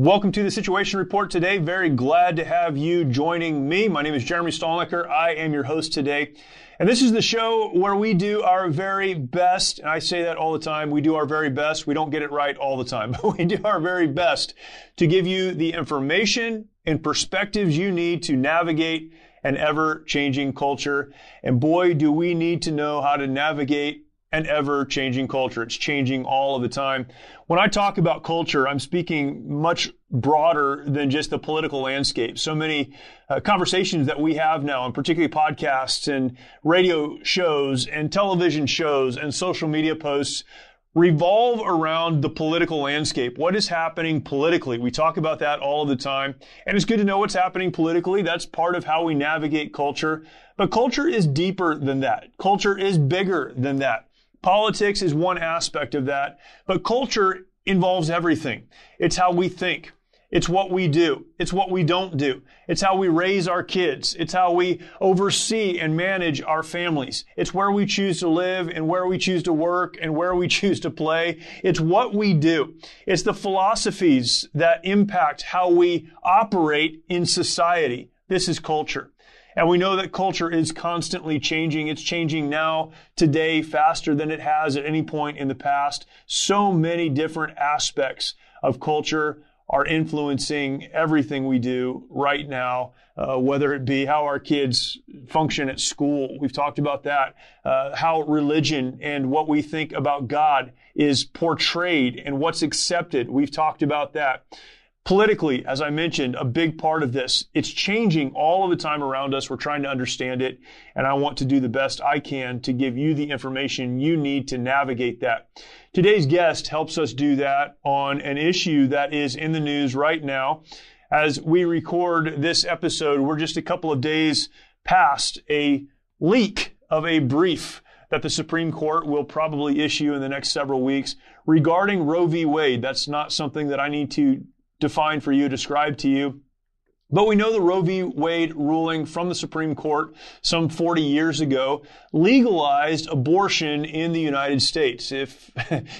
[0.00, 1.58] Welcome to the Situation Report today.
[1.58, 3.86] Very glad to have you joining me.
[3.86, 5.06] My name is Jeremy Stalnecker.
[5.06, 6.32] I am your host today.
[6.78, 9.78] And this is the show where we do our very best.
[9.78, 10.90] And I say that all the time.
[10.90, 11.86] We do our very best.
[11.86, 14.54] We don't get it right all the time, but we do our very best
[14.96, 19.12] to give you the information and perspectives you need to navigate
[19.44, 21.12] an ever changing culture.
[21.42, 25.62] And boy, do we need to know how to navigate an ever changing culture.
[25.62, 27.06] It's changing all of the time.
[27.48, 32.38] When I talk about culture, I'm speaking much broader than just the political landscape.
[32.38, 32.94] So many
[33.28, 39.16] uh, conversations that we have now, and particularly podcasts and radio shows and television shows
[39.16, 40.44] and social media posts
[40.94, 43.36] revolve around the political landscape.
[43.36, 44.78] What is happening politically?
[44.78, 46.34] We talk about that all of the time.
[46.66, 48.22] And it's good to know what's happening politically.
[48.22, 50.24] That's part of how we navigate culture.
[50.56, 52.36] But culture is deeper than that.
[52.38, 54.09] Culture is bigger than that.
[54.42, 58.68] Politics is one aspect of that, but culture involves everything.
[58.98, 59.92] It's how we think.
[60.30, 61.26] It's what we do.
[61.40, 62.42] It's what we don't do.
[62.68, 64.14] It's how we raise our kids.
[64.14, 67.24] It's how we oversee and manage our families.
[67.36, 70.46] It's where we choose to live and where we choose to work and where we
[70.60, 71.40] choose to play.
[71.64, 72.74] It's what we do.
[73.06, 78.12] It's the philosophies that impact how we operate in society.
[78.28, 79.10] This is culture.
[79.56, 81.88] And we know that culture is constantly changing.
[81.88, 86.06] It's changing now, today, faster than it has at any point in the past.
[86.26, 93.72] So many different aspects of culture are influencing everything we do right now, uh, whether
[93.72, 96.36] it be how our kids function at school.
[96.40, 97.36] We've talked about that.
[97.64, 103.30] Uh, how religion and what we think about God is portrayed and what's accepted.
[103.30, 104.44] We've talked about that.
[105.10, 109.02] Politically, as I mentioned, a big part of this, it's changing all of the time
[109.02, 109.50] around us.
[109.50, 110.60] We're trying to understand it,
[110.94, 114.16] and I want to do the best I can to give you the information you
[114.16, 115.48] need to navigate that.
[115.92, 120.22] Today's guest helps us do that on an issue that is in the news right
[120.22, 120.62] now.
[121.10, 124.48] As we record this episode, we're just a couple of days
[124.84, 125.86] past a
[126.20, 130.84] leak of a brief that the Supreme Court will probably issue in the next several
[130.84, 131.16] weeks
[131.46, 132.44] regarding Roe v.
[132.44, 132.80] Wade.
[132.80, 134.44] That's not something that I need to
[134.80, 136.40] define for you, describe to you.
[137.12, 138.04] But we know the Roe v.
[138.04, 141.82] Wade ruling from the Supreme Court some 40 years ago
[142.12, 145.10] legalized abortion in the United States.
[145.10, 145.50] If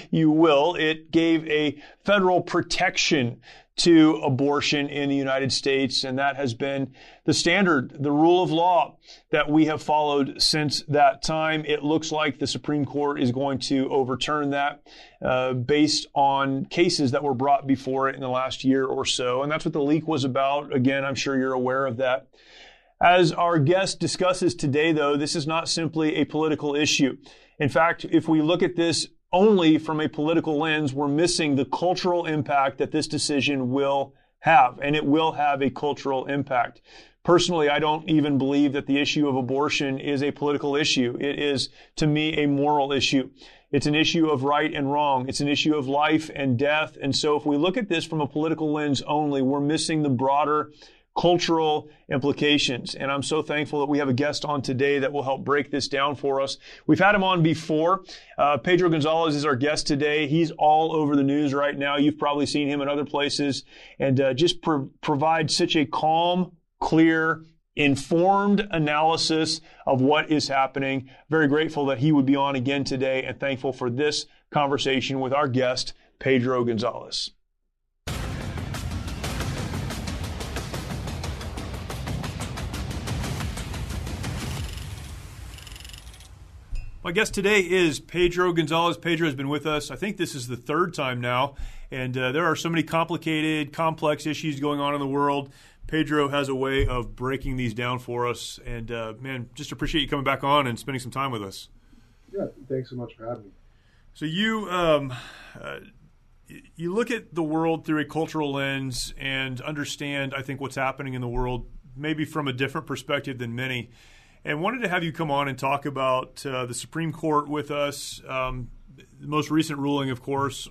[0.11, 3.41] you will, it gave a federal protection
[3.83, 6.93] to abortion in the United States, and that has been
[7.25, 8.97] the standard, the rule of law
[9.31, 11.65] that we have followed since that time.
[11.65, 14.83] It looks like the Supreme Court is going to overturn that
[15.23, 19.41] uh, based on cases that were brought before it in the last year or so,
[19.41, 20.75] and that's what the leak was about.
[20.75, 22.27] Again, I'm sure you're aware of that.
[23.01, 27.17] As our guest discusses today, though, this is not simply a political issue.
[27.57, 31.65] In fact, if we look at this only from a political lens, we're missing the
[31.65, 36.81] cultural impact that this decision will have, and it will have a cultural impact.
[37.23, 41.15] Personally, I don't even believe that the issue of abortion is a political issue.
[41.19, 43.29] It is, to me, a moral issue.
[43.71, 45.29] It's an issue of right and wrong.
[45.29, 46.97] It's an issue of life and death.
[47.01, 50.09] And so if we look at this from a political lens only, we're missing the
[50.09, 50.71] broader
[51.17, 52.95] cultural implications.
[52.95, 55.69] And I'm so thankful that we have a guest on today that will help break
[55.69, 56.57] this down for us.
[56.87, 58.03] We've had him on before.
[58.37, 60.27] Uh, Pedro Gonzalez is our guest today.
[60.27, 61.97] He's all over the news right now.
[61.97, 63.63] You've probably seen him in other places
[63.99, 67.43] and uh, just pro- provide such a calm, clear,
[67.75, 71.09] informed analysis of what is happening.
[71.29, 75.33] Very grateful that he would be on again today and thankful for this conversation with
[75.33, 77.31] our guest, Pedro Gonzalez.
[87.03, 88.95] My guest today is Pedro Gonzalez.
[88.95, 89.89] Pedro has been with us.
[89.89, 91.55] I think this is the third time now.
[91.89, 95.51] And uh, there are so many complicated, complex issues going on in the world.
[95.87, 98.59] Pedro has a way of breaking these down for us.
[98.67, 101.69] And uh, man, just appreciate you coming back on and spending some time with us.
[102.31, 103.51] Yeah, thanks so much for having me.
[104.13, 105.11] So you um,
[105.59, 105.79] uh,
[106.75, 111.15] you look at the world through a cultural lens and understand, I think, what's happening
[111.15, 111.65] in the world
[111.95, 113.89] maybe from a different perspective than many
[114.43, 117.71] and wanted to have you come on and talk about uh, the Supreme Court with
[117.71, 118.21] us.
[118.27, 120.67] Um, the most recent ruling, of course,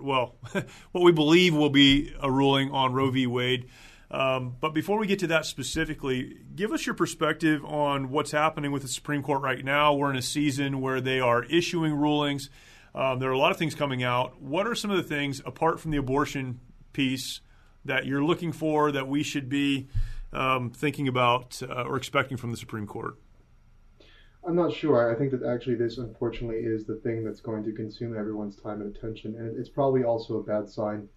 [0.00, 0.36] well,
[0.92, 3.26] what we believe will be a ruling on Roe v.
[3.26, 3.68] Wade.
[4.10, 8.72] Um, but before we get to that specifically, give us your perspective on what's happening
[8.72, 9.92] with the Supreme Court right now.
[9.94, 12.48] We're in a season where they are issuing rulings.
[12.94, 14.40] Um, there are a lot of things coming out.
[14.40, 16.60] What are some of the things, apart from the abortion
[16.94, 17.40] piece,
[17.84, 19.88] that you're looking for that we should be
[20.32, 23.14] um, thinking about uh, or expecting from the Supreme Court?
[24.46, 25.12] I'm not sure.
[25.12, 28.80] I think that actually this, unfortunately, is the thing that's going to consume everyone's time
[28.80, 31.08] and attention, and it's probably also a bad sign.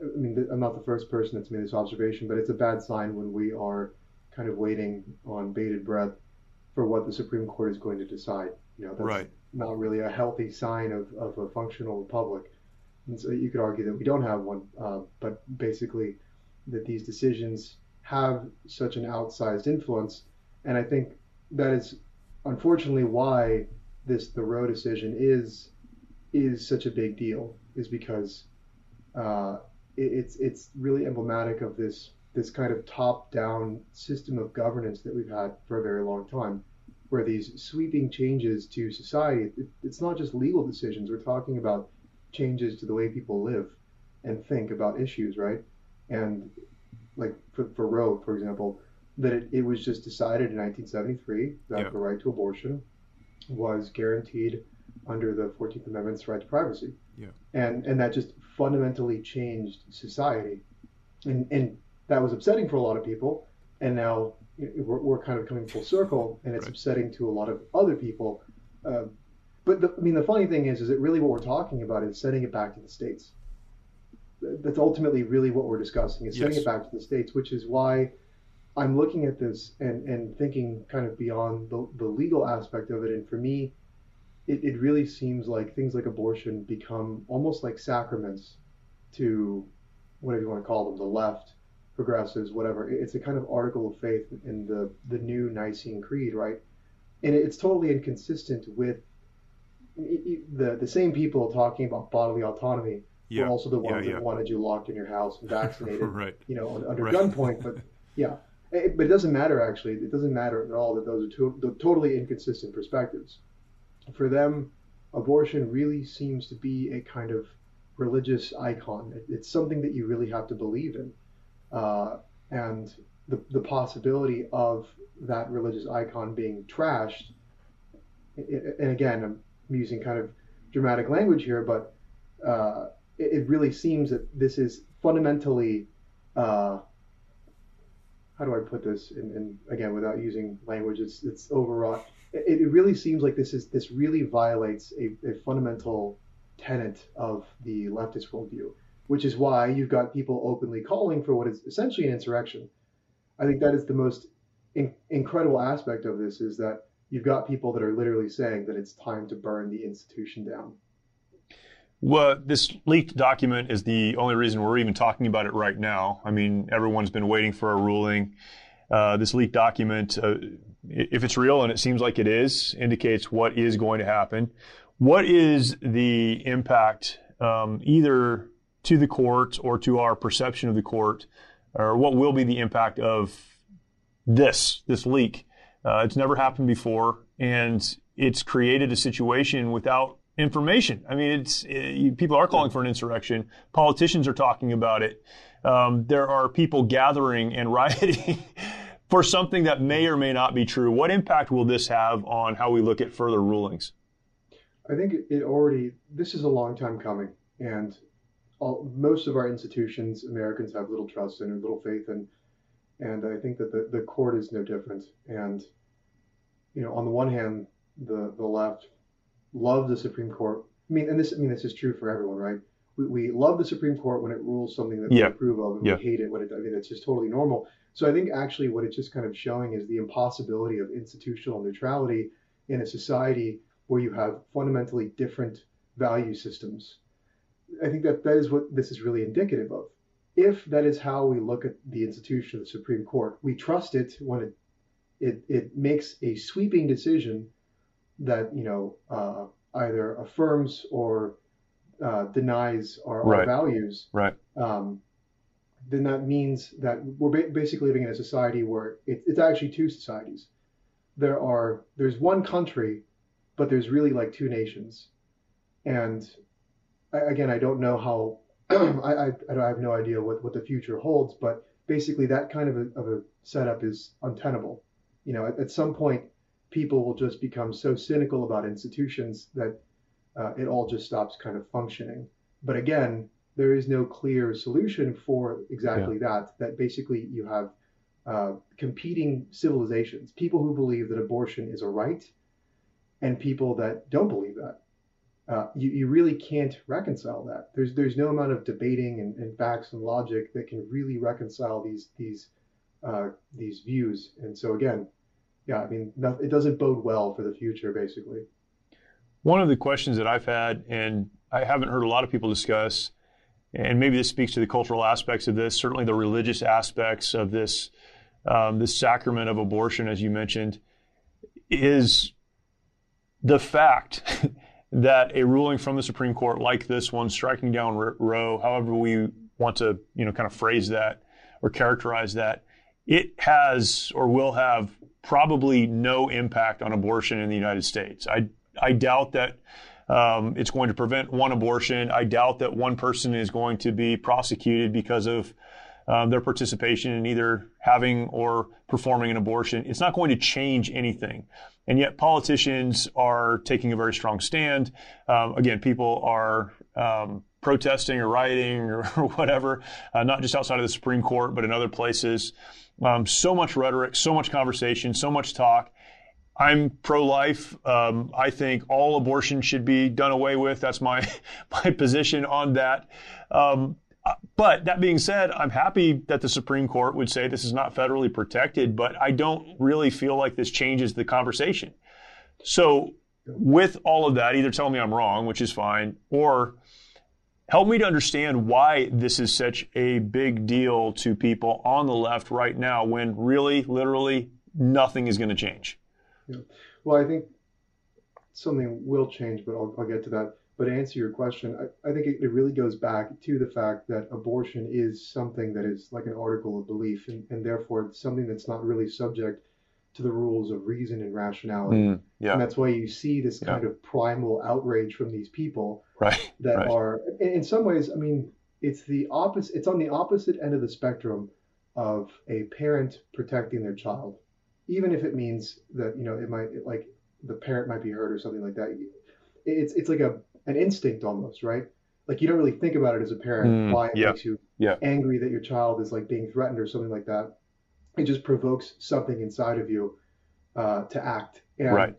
[0.00, 2.82] I mean, I'm not the first person that's made this observation, but it's a bad
[2.82, 3.94] sign when we are
[4.34, 6.12] kind of waiting on bated breath
[6.74, 8.50] for what the Supreme Court is going to decide.
[8.78, 9.30] You know, that's right.
[9.54, 12.52] not really a healthy sign of, of a functional republic.
[13.06, 16.16] And so you could argue that we don't have one, uh, but basically
[16.66, 17.76] that these decisions
[18.06, 20.22] have such an outsized influence,
[20.64, 21.08] and I think
[21.50, 21.96] that is
[22.44, 23.66] unfortunately why
[24.06, 25.70] this the Roe decision is
[26.32, 28.44] is such a big deal is because
[29.16, 29.56] uh,
[29.96, 35.00] it, it's it's really emblematic of this this kind of top down system of governance
[35.02, 36.62] that we've had for a very long time,
[37.08, 41.10] where these sweeping changes to society it, it's not just legal decisions.
[41.10, 41.88] We're talking about
[42.30, 43.68] changes to the way people live
[44.22, 45.62] and think about issues right?
[46.08, 46.50] And
[47.16, 48.80] like for, for Roe for example
[49.18, 51.88] that it, it was just decided in 1973 that yeah.
[51.88, 52.82] the right to abortion
[53.48, 54.62] was guaranteed
[55.06, 56.92] under the 14th Amendment's right to privacy.
[57.16, 57.28] Yeah.
[57.54, 60.60] And and that just fundamentally changed society.
[61.24, 61.78] And and
[62.08, 63.48] that was upsetting for a lot of people.
[63.80, 66.70] And now we're, we're kind of coming full circle, and it's right.
[66.70, 68.42] upsetting to a lot of other people.
[68.84, 69.04] Uh,
[69.64, 72.02] but the, I mean, the funny thing is, is that really what we're talking about
[72.04, 73.32] is sending it back to the states.
[74.40, 76.44] That's ultimately really what we're discussing is yes.
[76.44, 78.12] sending it back to the states, which is why
[78.76, 83.04] I'm looking at this and, and thinking kind of beyond the, the legal aspect of
[83.04, 83.10] it.
[83.10, 83.72] And for me,
[84.46, 88.56] it, it really seems like things like abortion become almost like sacraments
[89.14, 89.66] to
[90.20, 91.54] whatever you want to call them, the left,
[91.94, 92.90] progressives, whatever.
[92.90, 96.60] It's a kind of article of faith in the, the new Nicene Creed, right?
[97.22, 98.98] And it's totally inconsistent with
[99.96, 103.44] the, the same people talking about bodily autonomy yeah.
[103.44, 104.14] were also the ones yeah, yeah.
[104.16, 106.36] that wanted you locked in your house and vaccinated, right.
[106.46, 107.14] you know, under right.
[107.14, 107.62] gunpoint.
[107.62, 107.76] But
[108.16, 108.36] yeah,
[108.72, 109.94] it, but it doesn't matter actually.
[109.94, 113.38] It doesn't matter at all that those are two, totally inconsistent perspectives.
[114.14, 114.70] For them,
[115.12, 117.46] abortion really seems to be a kind of
[117.96, 119.12] religious icon.
[119.14, 121.12] It, it's something that you really have to believe in,
[121.72, 122.18] uh,
[122.50, 122.92] and
[123.28, 124.86] the the possibility of
[125.22, 127.32] that religious icon being trashed.
[128.36, 129.40] And again, I'm
[129.70, 130.30] using kind of
[130.72, 131.94] dramatic language here, but
[132.46, 135.86] uh, it, it, really seems that this is fundamentally
[136.36, 136.78] uh,
[138.38, 139.12] how do I put this?
[139.12, 142.06] And, again, without using language, it's it's overwrought.
[142.32, 146.18] It, it really seems like this is this really violates a, a fundamental
[146.58, 148.72] tenet of the leftist worldview,
[149.06, 152.68] which is why you've got people openly calling for what is essentially an insurrection.
[153.38, 154.26] I think that is the most
[154.74, 158.76] in, incredible aspect of this is that you've got people that are literally saying that
[158.76, 160.74] it's time to burn the institution down.
[162.08, 166.20] Well, this leaked document is the only reason we're even talking about it right now.
[166.24, 168.36] I mean, everyone's been waiting for a ruling.
[168.88, 170.34] Uh, this leaked document, uh,
[170.88, 174.52] if it's real, and it seems like it is, indicates what is going to happen.
[174.98, 178.50] What is the impact, um, either
[178.84, 181.26] to the court or to our perception of the court,
[181.74, 183.36] or what will be the impact of
[184.28, 185.44] this this leak?
[185.84, 191.04] Uh, it's never happened before, and it's created a situation without information.
[191.08, 193.48] I mean, it's it, people are calling for an insurrection.
[193.72, 195.22] Politicians are talking about it.
[195.64, 198.42] Um, there are people gathering and rioting
[199.08, 200.90] for something that may or may not be true.
[200.90, 203.92] What impact will this have on how we look at further rulings?
[204.90, 205.92] I think it already.
[206.10, 207.96] This is a long time coming, and
[208.60, 212.26] all, most of our institutions, Americans have little trust in and little faith in,
[213.00, 215.04] and I think that the, the court is no different.
[215.26, 215.62] And
[216.74, 217.66] you know, on the one hand,
[217.96, 218.86] the the left
[219.56, 220.64] love the Supreme Court.
[220.90, 222.58] I mean, and this I mean this is true for everyone, right?
[222.96, 225.26] We, we love the Supreme Court when it rules something that yeah.
[225.26, 225.96] we approve of, and yeah.
[225.96, 226.50] we hate it when it.
[226.54, 227.68] I mean, it's just totally normal.
[227.94, 231.62] So I think actually what it's just kind of showing is the impossibility of institutional
[231.62, 232.30] neutrality
[232.68, 235.58] in a society where you have fundamentally different
[235.96, 236.98] value systems.
[237.82, 239.86] I think that that is what this is really indicative of.
[240.36, 243.94] If that is how we look at the institution of the Supreme Court, we trust
[243.94, 244.56] it when it
[245.18, 247.48] it, it makes a sweeping decision
[248.20, 249.46] that you know uh,
[249.78, 251.34] either affirms or
[252.04, 253.40] uh, denies our, right.
[253.40, 254.34] our, values, right?
[254.56, 255.00] Um,
[255.88, 259.70] then that means that we're ba- basically living in a society where it, it's actually
[259.70, 260.46] two societies.
[261.16, 263.02] There are there's one country,
[263.56, 265.08] but there's really like two nations,
[265.84, 266.28] and
[267.12, 268.38] again, I don't know how.
[268.70, 272.68] I, I, I have no idea what, what the future holds, but basically that kind
[272.68, 274.82] of a, of a setup is untenable.
[275.24, 276.22] You know, at, at some point,
[276.70, 279.78] people will just become so cynical about institutions that
[280.36, 282.26] uh, it all just stops kind of functioning.
[282.62, 286.28] But again, there is no clear solution for exactly yeah.
[286.28, 286.58] that.
[286.58, 287.70] That basically you have
[288.26, 292.24] uh, competing civilizations, people who believe that abortion is a right,
[293.22, 294.80] and people that don't believe that.
[295.48, 297.70] Uh, you, you really can't reconcile that.
[297.74, 301.82] There's there's no amount of debating and, and facts and logic that can really reconcile
[301.82, 302.48] these these
[303.04, 304.32] uh, these views.
[304.42, 305.06] And so again,
[305.66, 308.42] yeah, I mean, it doesn't bode well for the future, basically.
[309.42, 312.48] One of the questions that I've had, and I haven't heard a lot of people
[312.48, 313.10] discuss,
[313.74, 317.50] and maybe this speaks to the cultural aspects of this, certainly the religious aspects of
[317.50, 317.90] this,
[318.46, 320.78] um, this sacrament of abortion, as you mentioned,
[321.68, 322.32] is
[323.42, 324.46] the fact
[324.92, 329.28] that a ruling from the Supreme Court like this one, striking down Roe, however we
[329.58, 331.22] want to, you know, kind of phrase that
[331.60, 332.64] or characterize that,
[333.06, 334.90] it has or will have
[335.26, 338.26] probably no impact on abortion in the United States.
[338.26, 338.48] I
[338.80, 339.58] I doubt that
[340.08, 342.10] um, it's going to prevent one abortion.
[342.10, 345.52] I doubt that one person is going to be prosecuted because of
[346.06, 349.84] um, their participation in either having or performing an abortion.
[349.86, 351.46] It's not going to change anything.
[351.88, 354.92] And yet, politicians are taking a very strong stand.
[355.26, 359.82] Um, again, people are um, protesting or rioting or, or whatever,
[360.14, 362.52] uh, not just outside of the Supreme Court, but in other places.
[363.02, 365.90] Um, so much rhetoric, so much conversation, so much talk.
[366.58, 367.76] I'm pro-life.
[367.86, 370.80] Um, I think all abortion should be done away with.
[370.80, 371.26] That's my
[371.70, 373.08] my position on that.
[373.50, 373.96] Um,
[374.56, 377.94] but that being said, I'm happy that the Supreme Court would say this is not
[377.94, 378.96] federally protected.
[378.96, 381.94] But I don't really feel like this changes the conversation.
[382.64, 383.14] So,
[383.46, 386.74] with all of that, either tell me I'm wrong, which is fine, or
[387.68, 392.14] help me to understand why this is such a big deal to people on the
[392.14, 395.98] left right now when really, literally, nothing is going to change.
[396.46, 396.58] Yeah.
[397.04, 397.44] Well, I think
[398.52, 400.54] something will change, but I'll, I'll get to that.
[400.78, 403.66] But to answer your question, I, I think it, it, really goes back to the
[403.66, 408.06] fact that abortion is something that is like an article of belief, and, and therefore
[408.06, 409.64] it's something that's not really subject
[410.14, 411.96] to the rules of reason and rationality.
[411.96, 412.52] Mm, yeah.
[412.52, 413.90] And that's why you see this kind yeah.
[413.90, 416.90] of primal outrage from these people right, that right.
[416.90, 418.50] are, in, some ways, I mean,
[418.82, 419.76] it's the opposite.
[419.76, 421.50] It's on the opposite end of the spectrum
[421.96, 424.36] of a parent protecting their child
[424.88, 427.08] even if it means that you know it might like
[427.42, 428.96] the parent might be hurt or something like that.
[429.64, 431.86] It's it's like a an instinct almost, right?
[432.28, 434.44] Like you don't really think about it as a parent mm, why it yeah, makes
[434.44, 434.96] you yeah.
[435.02, 437.56] angry that your child is like being threatened or something like that.
[438.16, 440.18] It just provokes something inside of you
[440.74, 441.62] uh, to act.
[441.78, 442.14] And right.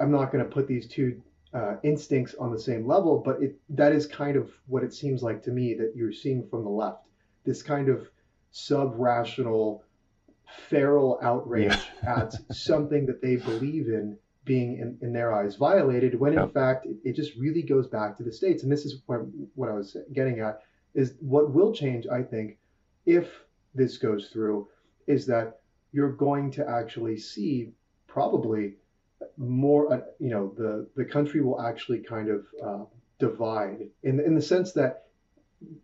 [0.00, 1.22] I'm not going to put these two
[1.56, 5.22] uh, instincts on the same level, but it that is kind of what it seems
[5.22, 7.04] like to me that you're seeing from the left.
[7.44, 8.10] This kind of
[8.50, 9.82] sub-rational
[10.68, 12.16] feral outrage yeah.
[12.22, 16.86] at something that they believe in being in, in their eyes violated when in fact
[16.86, 19.22] it, it, just really goes back to the states and this is what,
[19.56, 20.62] what i was getting at
[20.94, 22.56] is what will change i think
[23.06, 23.28] if
[23.74, 24.68] this goes through
[25.08, 25.58] is that
[25.90, 27.72] you're going to actually see
[28.06, 28.74] probably
[29.36, 32.84] more uh, you know the the country will actually kind of uh,
[33.18, 35.06] divide in in the sense that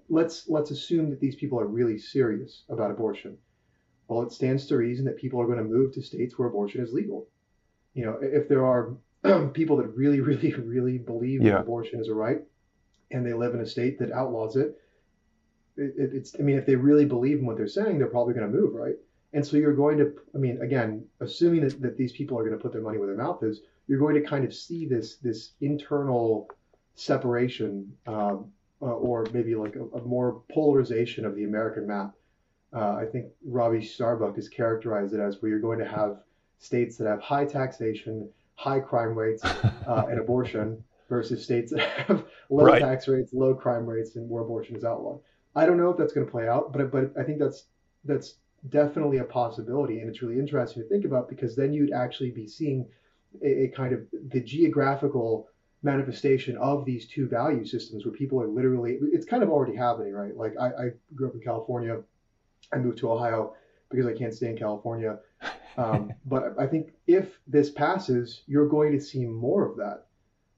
[0.08, 3.36] let's let's assume that these people are really serious about abortion
[4.12, 6.82] well, it stands to reason that people are going to move to states where abortion
[6.82, 7.28] is legal.
[7.94, 8.92] You know, if there are
[9.52, 11.52] people that really, really, really believe yeah.
[11.52, 12.42] that abortion is a right,
[13.10, 14.78] and they live in a state that outlaws it,
[15.76, 16.36] it, it's.
[16.38, 18.74] I mean, if they really believe in what they're saying, they're probably going to move,
[18.74, 18.96] right?
[19.32, 20.12] And so you're going to.
[20.34, 23.06] I mean, again, assuming that, that these people are going to put their money where
[23.06, 26.48] their mouth is, you're going to kind of see this this internal
[26.94, 28.50] separation, um,
[28.82, 32.14] uh, or maybe like a, a more polarization of the American map
[32.74, 36.20] uh, I think Robbie Starbuck has characterized it as where you're going to have
[36.58, 42.24] states that have high taxation, high crime rates, uh, and abortion versus states that have
[42.48, 42.80] low right.
[42.80, 45.20] tax rates, low crime rates, and where abortion is outlawed.
[45.54, 47.64] I don't know if that's going to play out, but but I think that's
[48.04, 48.36] that's
[48.68, 52.46] definitely a possibility, and it's really interesting to think about because then you'd actually be
[52.46, 52.86] seeing
[53.42, 54.00] a, a kind of
[54.30, 55.48] the geographical
[55.84, 60.12] manifestation of these two value systems where people are literally it's kind of already happening
[60.12, 62.00] right like I, I grew up in california
[62.72, 63.54] I moved to Ohio
[63.90, 65.18] because I can't stay in California.
[65.76, 70.06] Um, but I think if this passes, you're going to see more of that.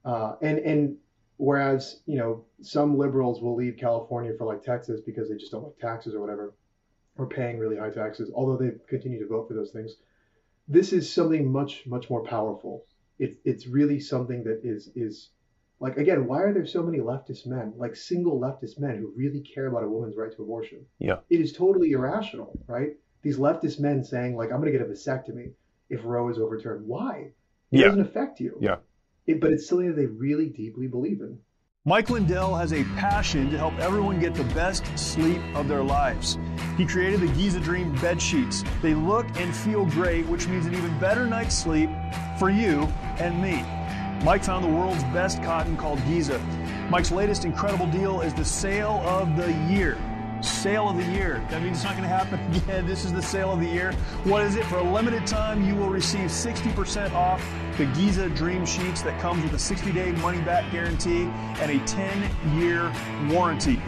[0.04, 0.96] Uh, and and
[1.38, 5.64] whereas you know some liberals will leave California for like Texas because they just don't
[5.64, 6.52] like taxes or whatever,
[7.16, 9.96] or paying really high taxes, although they continue to vote for those things.
[10.68, 12.84] This is something much much more powerful.
[13.18, 15.30] It's it's really something that is is
[15.80, 19.40] Like again, why are there so many leftist men, like single leftist men, who really
[19.40, 20.86] care about a woman's right to abortion?
[20.98, 21.18] Yeah.
[21.28, 22.92] It is totally irrational, right?
[23.22, 25.52] These leftist men saying like, "I'm going to get a vasectomy
[25.90, 27.32] if Roe is overturned." Why?
[27.70, 27.86] It Yeah.
[27.86, 28.56] doesn't affect you.
[28.60, 28.78] Yeah.
[29.26, 31.38] It, but it's something that they really deeply believe in.
[31.86, 36.38] Mike Lindell has a passion to help everyone get the best sleep of their lives.
[36.78, 38.64] He created the Giza Dream bed sheets.
[38.80, 41.90] They look and feel great, which means an even better night's sleep
[42.38, 42.84] for you
[43.18, 43.62] and me.
[44.24, 46.38] Mike found the world's best cotton called Giza.
[46.88, 49.98] Mike's latest incredible deal is the sale of the year.
[50.64, 51.46] Sale of the year.
[51.50, 52.86] That means it's not going to happen again.
[52.86, 53.92] This is the sale of the year.
[54.24, 54.64] What is it?
[54.64, 59.42] For a limited time, you will receive 60% off the Giza Dream Sheets that comes
[59.42, 61.24] with a 60 day money back guarantee
[61.60, 62.90] and a 10 year
[63.28, 63.78] warranty.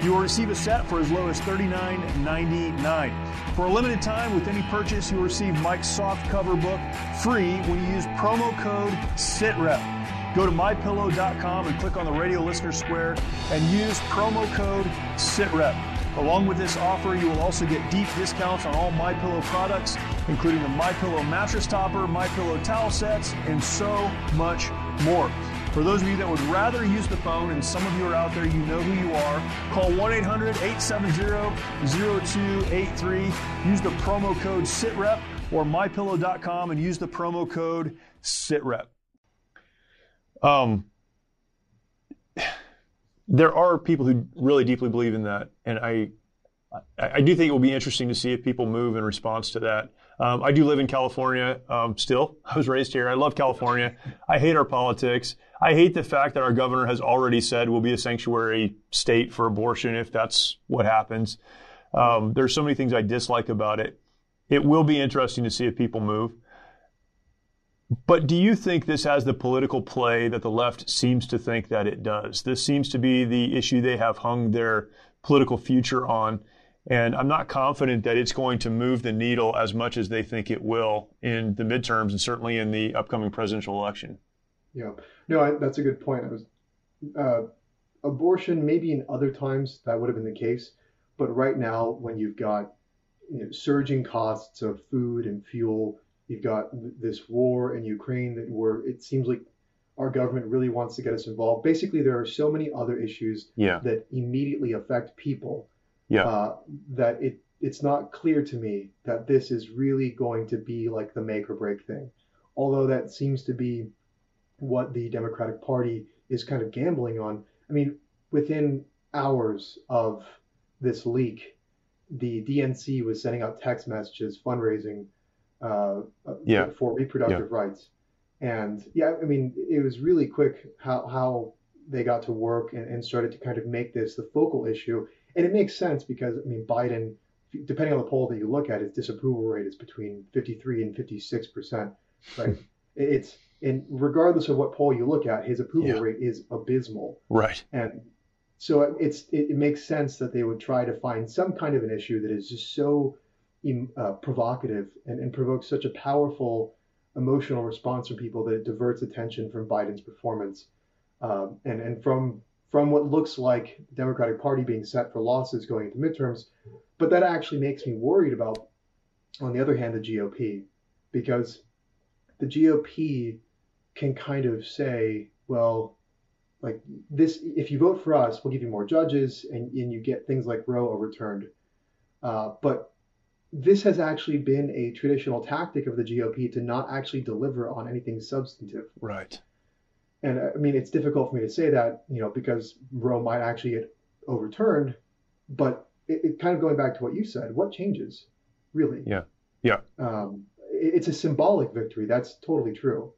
[0.00, 3.54] You will receive a set for as low as $39.99.
[3.54, 6.80] For a limited time, with any purchase, you will receive Mike's soft cover book
[7.22, 10.34] free when you use promo code SITREP.
[10.34, 13.16] Go to mypillow.com and click on the radio listener square
[13.50, 14.86] and use promo code
[15.16, 15.91] SITREP.
[16.16, 19.96] Along with this offer, you will also get deep discounts on all My Pillow products,
[20.28, 24.70] including the My Pillow mattress topper, My Pillow towel sets, and so much
[25.04, 25.30] more.
[25.72, 28.14] For those of you that would rather use the phone, and some of you are
[28.14, 29.42] out there, you know who you are,
[29.72, 31.12] call 1 800 870
[31.86, 33.24] 0283.
[33.64, 35.18] Use the promo code SITREP
[35.50, 38.84] or mypillow.com and use the promo code SITREP.
[40.42, 40.84] Um,
[43.28, 46.10] there are people who really deeply believe in that, and I,
[46.98, 49.60] I, do think it will be interesting to see if people move in response to
[49.60, 49.90] that.
[50.18, 52.36] Um, I do live in California um, still.
[52.44, 53.08] I was raised here.
[53.08, 53.96] I love California.
[54.28, 55.36] I hate our politics.
[55.60, 59.32] I hate the fact that our governor has already said we'll be a sanctuary state
[59.32, 61.38] for abortion if that's what happens.
[61.94, 64.00] Um, there's so many things I dislike about it.
[64.48, 66.32] It will be interesting to see if people move.
[68.06, 71.68] But do you think this has the political play that the left seems to think
[71.68, 72.42] that it does?
[72.42, 74.88] This seems to be the issue they have hung their
[75.22, 76.40] political future on.
[76.88, 80.22] And I'm not confident that it's going to move the needle as much as they
[80.22, 84.18] think it will in the midterms and certainly in the upcoming presidential election.
[84.74, 84.92] Yeah,
[85.28, 86.30] no, I, that's a good point.
[86.30, 86.44] Was
[87.18, 87.42] uh,
[88.02, 88.64] abortion.
[88.64, 90.72] Maybe in other times that would have been the case,
[91.18, 92.72] but right now, when you've got
[93.30, 96.00] you know, surging costs of food and fuel,
[96.32, 99.42] you've got this war in Ukraine that where it seems like
[99.98, 101.62] our government really wants to get us involved.
[101.62, 103.78] Basically, there are so many other issues Yeah.
[103.80, 105.68] that immediately affect people
[106.08, 106.24] Yeah.
[106.26, 106.56] uh,
[106.94, 111.14] that it it's not clear to me that this is really going to be like
[111.14, 112.10] the make or break thing.
[112.56, 113.88] Although that seems to be
[114.58, 117.44] what the Democratic Party is kind of gambling on.
[117.70, 117.98] I mean,
[118.32, 120.24] within hours of
[120.80, 121.56] this leak,
[122.10, 125.06] the DNC was sending out text messages fundraising
[125.62, 126.02] uh,
[126.44, 126.70] Yeah.
[126.70, 127.88] for reproductive rights.
[128.40, 131.54] And yeah, I mean, it was really quick how, how
[131.88, 135.06] they got to work and, and started to kind of make this the focal issue.
[135.36, 137.14] And it makes sense because, I mean, Biden,
[137.66, 140.96] depending on the poll that you look at, his disapproval rate is between 53 and
[140.96, 141.92] 56 percent.
[142.36, 142.56] Right?
[142.96, 146.00] it's and regardless of what poll you look at, his approval Yeah.
[146.00, 147.20] rate is abysmal.
[147.28, 147.62] Right.
[147.72, 148.00] And
[148.58, 151.84] so it's it, it makes sense that they would try to find some kind of
[151.84, 153.16] an issue that is just so
[153.96, 156.74] uh, provocative and, and provokes such a powerful
[157.16, 160.66] emotional response from people that it diverts attention from Biden's performance
[161.20, 165.66] um, and and from from what looks like the Democratic Party being set for losses
[165.66, 166.46] going into midterms.
[166.96, 168.68] But that actually makes me worried about,
[169.40, 170.64] on the other hand, the GOP,
[171.12, 171.62] because
[172.38, 173.38] the GOP
[173.94, 175.98] can kind of say, well,
[176.62, 180.00] like this, if you vote for us, we'll give you more judges and, and you
[180.00, 181.48] get things like Roe overturned.
[182.22, 182.91] Uh, but
[183.52, 187.88] this has actually been a traditional tactic of the GOP to not actually deliver on
[187.88, 188.86] anything substantive.
[189.00, 189.38] Right.
[190.22, 193.22] And uh, I mean, it's difficult for me to say that, you know, because Roe
[193.22, 193.94] might actually get
[194.26, 194.96] overturned.
[195.48, 198.26] But it, it kind of going back to what you said, what changes,
[198.72, 199.02] really?
[199.06, 199.22] Yeah.
[199.62, 199.80] Yeah.
[199.98, 202.06] Um, it- it's a symbolic victory.
[202.06, 203.12] That's totally true.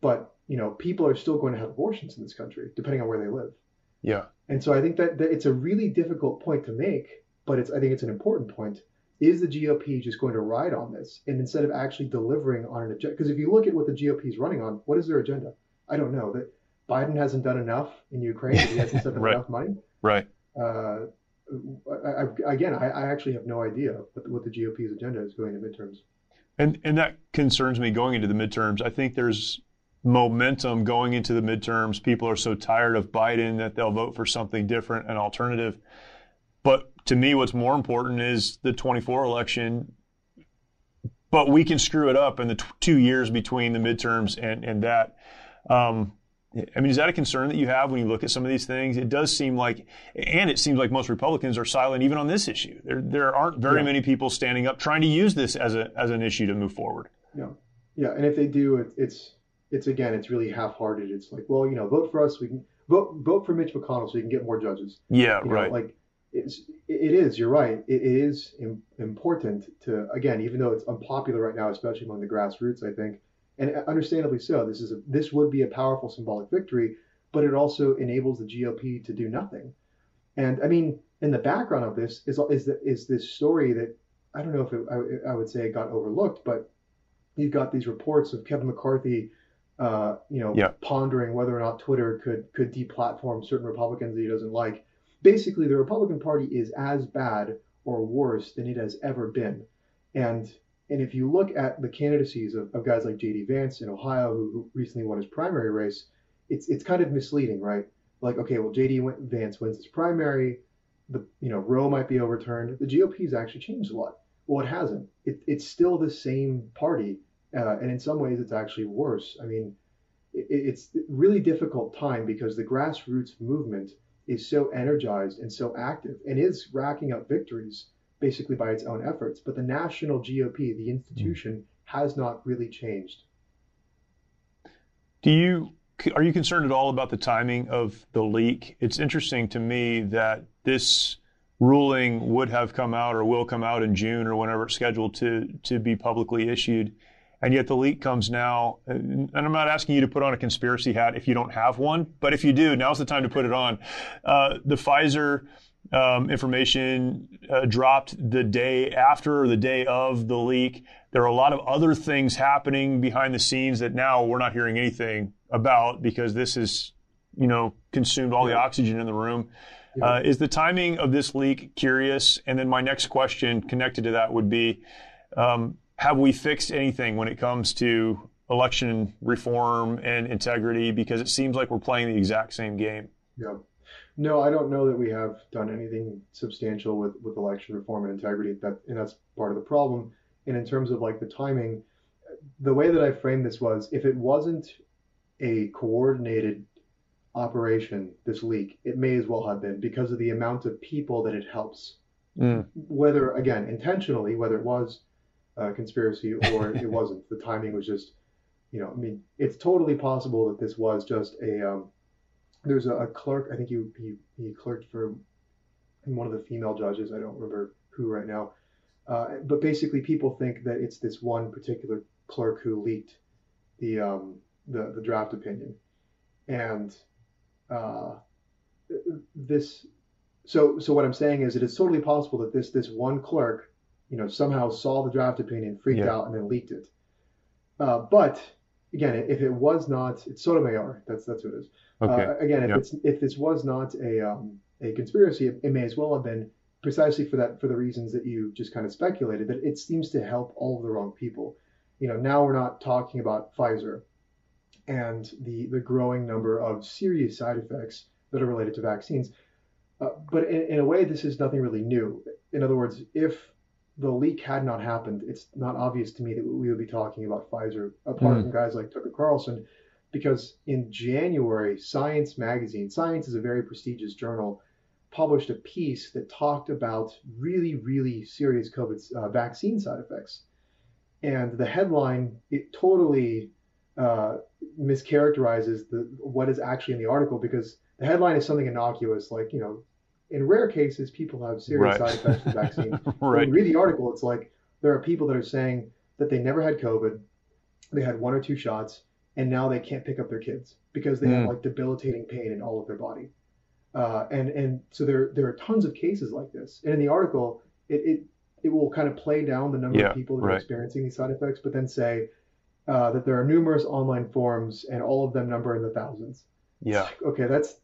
[0.00, 3.08] But you know, people are still going to have abortions in this country, depending on
[3.08, 3.52] where they live.
[4.02, 4.26] Yeah.
[4.48, 7.08] And so I think that, that it's a really difficult point to make,
[7.46, 8.82] but it's I think it's an important point.
[9.20, 12.82] Is the GOP just going to ride on this, and instead of actually delivering on
[12.84, 13.16] an agenda?
[13.16, 15.52] Because if you look at what the GOP is running on, what is their agenda?
[15.88, 16.32] I don't know.
[16.32, 16.52] That
[16.88, 18.56] Biden hasn't done enough in Ukraine.
[18.58, 19.34] He hasn't spent Right.
[19.34, 19.76] enough money.
[20.02, 20.26] Right.
[20.60, 21.06] Uh,
[21.90, 25.34] I, I, again, I, I actually have no idea what, what the GOP's agenda is
[25.34, 25.98] going into midterms.
[26.58, 28.80] And and that concerns me going into the midterms.
[28.82, 29.60] I think there's
[30.04, 32.02] momentum going into the midterms.
[32.02, 35.78] People are so tired of Biden that they'll vote for something different, an alternative.
[36.62, 39.92] But to me, what's more important is the 24 election.
[41.30, 44.64] But we can screw it up in the t- two years between the midterms and
[44.64, 45.16] and that.
[45.68, 46.12] Um,
[46.76, 48.50] I mean, is that a concern that you have when you look at some of
[48.50, 48.96] these things?
[48.96, 52.46] It does seem like, and it seems like most Republicans are silent even on this
[52.46, 52.80] issue.
[52.84, 53.84] There, there aren't very yeah.
[53.84, 56.72] many people standing up trying to use this as a as an issue to move
[56.72, 57.08] forward.
[57.36, 57.48] Yeah,
[57.96, 59.32] yeah, and if they do, it, it's
[59.72, 61.10] it's again, it's really half-hearted.
[61.10, 64.08] It's like, well, you know, vote for us, we can vote vote for Mitch McConnell
[64.08, 65.00] so we can get more judges.
[65.10, 65.68] Yeah, you right.
[65.68, 65.96] Know, like
[66.34, 67.38] it's it is.
[67.38, 67.84] You're right.
[67.88, 68.54] It, is
[68.98, 72.82] important to again, even though it's unpopular right now, especially among the grassroots.
[72.82, 73.20] I think
[73.58, 74.66] and understandably so.
[74.66, 76.96] This is a, this would be a powerful symbolic victory,
[77.32, 79.72] but it also enables the GOP to do nothing.
[80.36, 83.96] And I mean, in the background of this is is the, is this story that
[84.34, 86.70] I don't know if it, I, I, would say it got overlooked, but
[87.36, 89.30] you've got these reports of Kevin McCarthy,
[89.78, 90.72] uh, you know, yeah.
[90.80, 94.84] pondering whether or not Twitter could could deplatform certain Republicans that he doesn't like.
[95.24, 97.56] Basically, the Republican Party is as bad
[97.86, 99.64] or worse than it has ever been,
[100.14, 100.54] and
[100.90, 103.46] and if you look at the candidacies of, of guys like J.D.
[103.46, 106.04] Vance in Ohio, who, who, recently won his primary race,
[106.50, 107.86] it's it's kind of misleading, right?
[108.20, 109.00] Like, okay, well, J.D.
[109.20, 110.58] Vance wins his primary,
[111.08, 112.78] the you know Roe might be overturned.
[112.78, 114.18] The GOP has actually changed a lot.
[114.46, 115.08] Well, it hasn't.
[115.24, 117.18] It, it's still the same party,
[117.56, 119.38] uh, and in some ways, it's actually worse.
[119.42, 119.74] I mean,
[120.34, 123.92] it, it's really difficult time because the grassroots movement
[124.26, 127.86] is so energized and so active and is racking up victories
[128.20, 129.40] basically by its own efforts.
[129.40, 131.64] But the national GOP, the institution, mm.
[131.84, 133.22] has not really changed.
[135.22, 135.72] Do you
[136.14, 138.76] are you concerned at all about the timing of the leak?
[138.80, 141.18] It's interesting to me that this
[141.60, 145.14] ruling would have come out or will come out in June or whenever it's scheduled
[145.16, 146.94] to to be publicly issued.
[147.42, 148.78] And yet the leak comes now.
[148.86, 151.78] And I'm not asking you to put on a conspiracy hat if you don't have
[151.78, 153.78] one, but if you do, now's the time to put it on.
[154.24, 155.46] Uh, the Pfizer
[155.92, 160.84] um, information uh, dropped the day after or the day of the leak.
[161.12, 164.52] There are a lot of other things happening behind the scenes that now we're not
[164.52, 166.92] hearing anything about because this is,
[167.36, 169.50] you know, consumed all the oxygen in the room.
[170.02, 172.40] Uh, is the timing of this leak curious?
[172.46, 174.82] And then my next question connected to that would be,
[175.36, 180.90] um, have we fixed anything when it comes to election reform and integrity?
[180.90, 183.08] Because it seems like we're playing the exact same game.
[183.38, 183.54] Yeah.
[184.18, 188.12] No, I don't know that we have done anything substantial with, with election reform and
[188.12, 188.52] integrity.
[188.60, 190.12] That and that's part of the problem.
[190.46, 191.82] And in terms of like the timing,
[192.60, 194.74] the way that I framed this was if it wasn't
[195.40, 196.66] a coordinated
[197.34, 201.22] operation, this leak, it may as well have been because of the amount of people
[201.22, 201.94] that it helps.
[202.38, 202.66] Mm.
[202.74, 205.00] Whether again intentionally, whether it was
[205.56, 208.12] a conspiracy or it wasn't, the timing was just,
[208.72, 211.90] you know, I mean, it's totally possible that this was just a um,
[212.64, 213.50] there's a, a, clerk.
[213.52, 215.14] I think he, he he clerked for
[216.04, 217.12] one of the female judges.
[217.12, 218.52] I don't remember who right now.
[219.06, 223.16] Uh, but basically, people think that it's this one particular clerk who leaked
[223.78, 224.36] the um,
[224.66, 225.74] the, the draft opinion,
[226.48, 226.96] and
[227.70, 228.14] uh,
[229.34, 229.86] this.
[230.46, 233.70] So so what I'm saying is, it is totally possible that this this one clerk,
[234.08, 236.10] you know, somehow saw the draft opinion, freaked yeah.
[236.10, 236.88] out, and then leaked it.
[237.80, 238.40] Uh, but
[238.92, 241.02] again, if it was not, it's Sotomayor.
[241.06, 241.66] That's that's what it is.
[242.00, 242.24] Okay.
[242.24, 245.82] Uh, again, if it's if this was not a um, a conspiracy, it, it, may
[245.82, 246.50] as well have been
[246.82, 249.48] precisely for that for the reasons that you just kind of speculated.
[249.48, 251.56] That it seems to help all of the wrong people.
[251.98, 254.02] You know, now we're not talking about Pfizer
[254.86, 259.30] and the the growing number of serious side effects that are related to vaccines.
[260.00, 262.22] Uh, but in, in a way, this is nothing really new.
[262.52, 263.38] In other words, if
[263.98, 267.26] the leak had not happened, it's not obvious to me that we would be talking
[267.26, 268.42] about Pfizer, apart mm.
[268.42, 269.66] from guys like Tucker Carlson,
[270.12, 274.60] because in January, Science magazine, Science is a very prestigious journal,
[275.10, 280.42] published a piece that talked about really, really serious COVID uh, vaccine side effects.
[281.22, 283.50] And the headline, it totally
[283.96, 284.38] uh,
[284.80, 289.52] mischaracterizes the what is actually in the article because the headline is something innocuous, like,
[289.52, 289.84] you know,
[290.34, 292.10] in rare cases, people have serious right.
[292.10, 292.94] side effects from vaccines.
[293.20, 293.46] right.
[293.46, 296.38] When you read the article, it's like there are people that are saying that they
[296.38, 297.20] never had COVID,
[297.92, 299.02] they had one or two shots,
[299.36, 301.38] and now they can't pick up their kids because they mm.
[301.38, 303.30] have like debilitating pain in all of their body.
[303.94, 306.80] Uh, and and so there there are tons of cases like this.
[306.84, 308.24] And in the article, it it,
[308.64, 310.54] it will kind of play down the number yeah, of people that right.
[310.54, 312.28] are experiencing these side effects, but then say
[312.88, 316.44] uh, that there are numerous online forums and all of them number in the thousands.
[316.82, 317.02] Yeah.
[317.02, 317.76] Like, okay, that's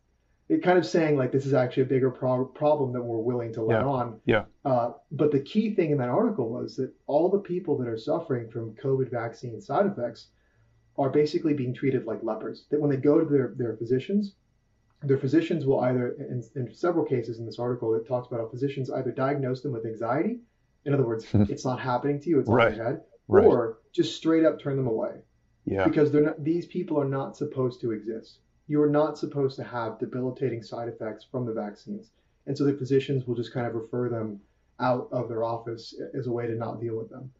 [0.50, 3.52] it kind of saying like this is actually a bigger pro- problem than we're willing
[3.52, 3.86] to let yeah.
[3.86, 4.20] on.
[4.26, 4.44] Yeah.
[4.64, 7.96] Uh, but the key thing in that article was that all the people that are
[7.96, 10.26] suffering from COVID vaccine side effects
[10.98, 12.66] are basically being treated like lepers.
[12.70, 14.34] That when they go to their, their physicians,
[15.04, 18.48] their physicians will either, in, in several cases in this article, it talks about how
[18.48, 20.40] physicians either diagnose them with anxiety,
[20.84, 22.72] in other words, it's not happening to you, it's right.
[22.72, 23.44] in your head, right.
[23.44, 25.12] or just straight up turn them away.
[25.64, 25.84] Yeah.
[25.84, 29.98] Because they're not, these people are not supposed to exist you're not supposed to have
[29.98, 32.12] debilitating side effects from the vaccines.
[32.46, 34.40] And so the physicians will just kind of refer them
[34.78, 37.32] out of their office as a way to not deal with them.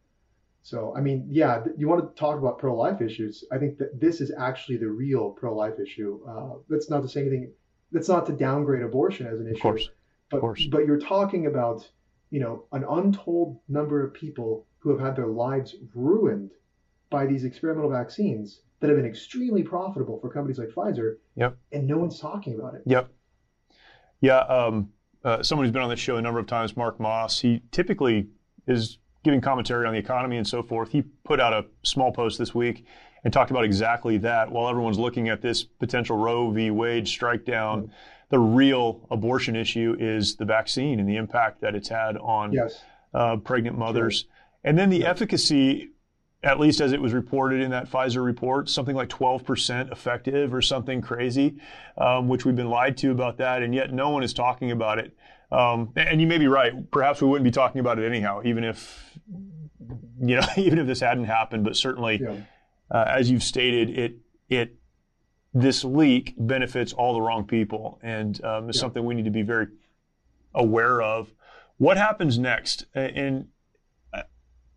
[0.61, 3.45] So, I mean, yeah, you want to talk about pro life issues.
[3.49, 6.19] I think that this is actually the real pro life issue.
[6.27, 7.53] Uh, that's not to say anything,
[7.93, 9.55] that's not to downgrade abortion as an issue.
[9.55, 9.89] Of course.
[10.31, 10.65] But, of course.
[10.65, 11.89] but you're talking about,
[12.29, 16.51] you know, an untold number of people who have had their lives ruined
[17.09, 21.17] by these experimental vaccines that have been extremely profitable for companies like Pfizer.
[21.35, 21.57] Yep.
[21.71, 22.81] And no one's talking about it.
[22.85, 23.11] Yep.
[24.19, 24.39] Yeah.
[24.39, 24.89] Um,
[25.23, 28.27] uh, someone who's been on this show a number of times, Mark Moss, he typically
[28.67, 30.91] is giving commentary on the economy and so forth.
[30.91, 32.85] He put out a small post this week
[33.23, 34.51] and talked about exactly that.
[34.51, 36.71] While everyone's looking at this potential Roe v.
[36.71, 37.91] Wade strike down, mm-hmm.
[38.29, 42.81] the real abortion issue is the vaccine and the impact that it's had on yes.
[43.13, 44.21] uh, pregnant mothers.
[44.21, 44.29] Sure.
[44.63, 45.09] And then the yeah.
[45.09, 45.91] efficacy
[46.43, 50.61] at least as it was reported in that Pfizer report, something like 12% effective or
[50.61, 51.57] something crazy,
[51.97, 54.97] um, which we've been lied to about that, and yet no one is talking about
[54.97, 55.15] it.
[55.51, 56.89] Um, and you may be right.
[56.91, 59.19] Perhaps we wouldn't be talking about it anyhow, even if
[60.21, 61.63] you know, even if this hadn't happened.
[61.63, 62.37] But certainly, yeah.
[62.89, 64.15] uh, as you've stated, it
[64.49, 64.75] it
[65.53, 68.79] this leak benefits all the wrong people, and um, is yeah.
[68.79, 69.67] something we need to be very
[70.53, 71.31] aware of.
[71.77, 72.85] What happens next?
[72.93, 73.47] And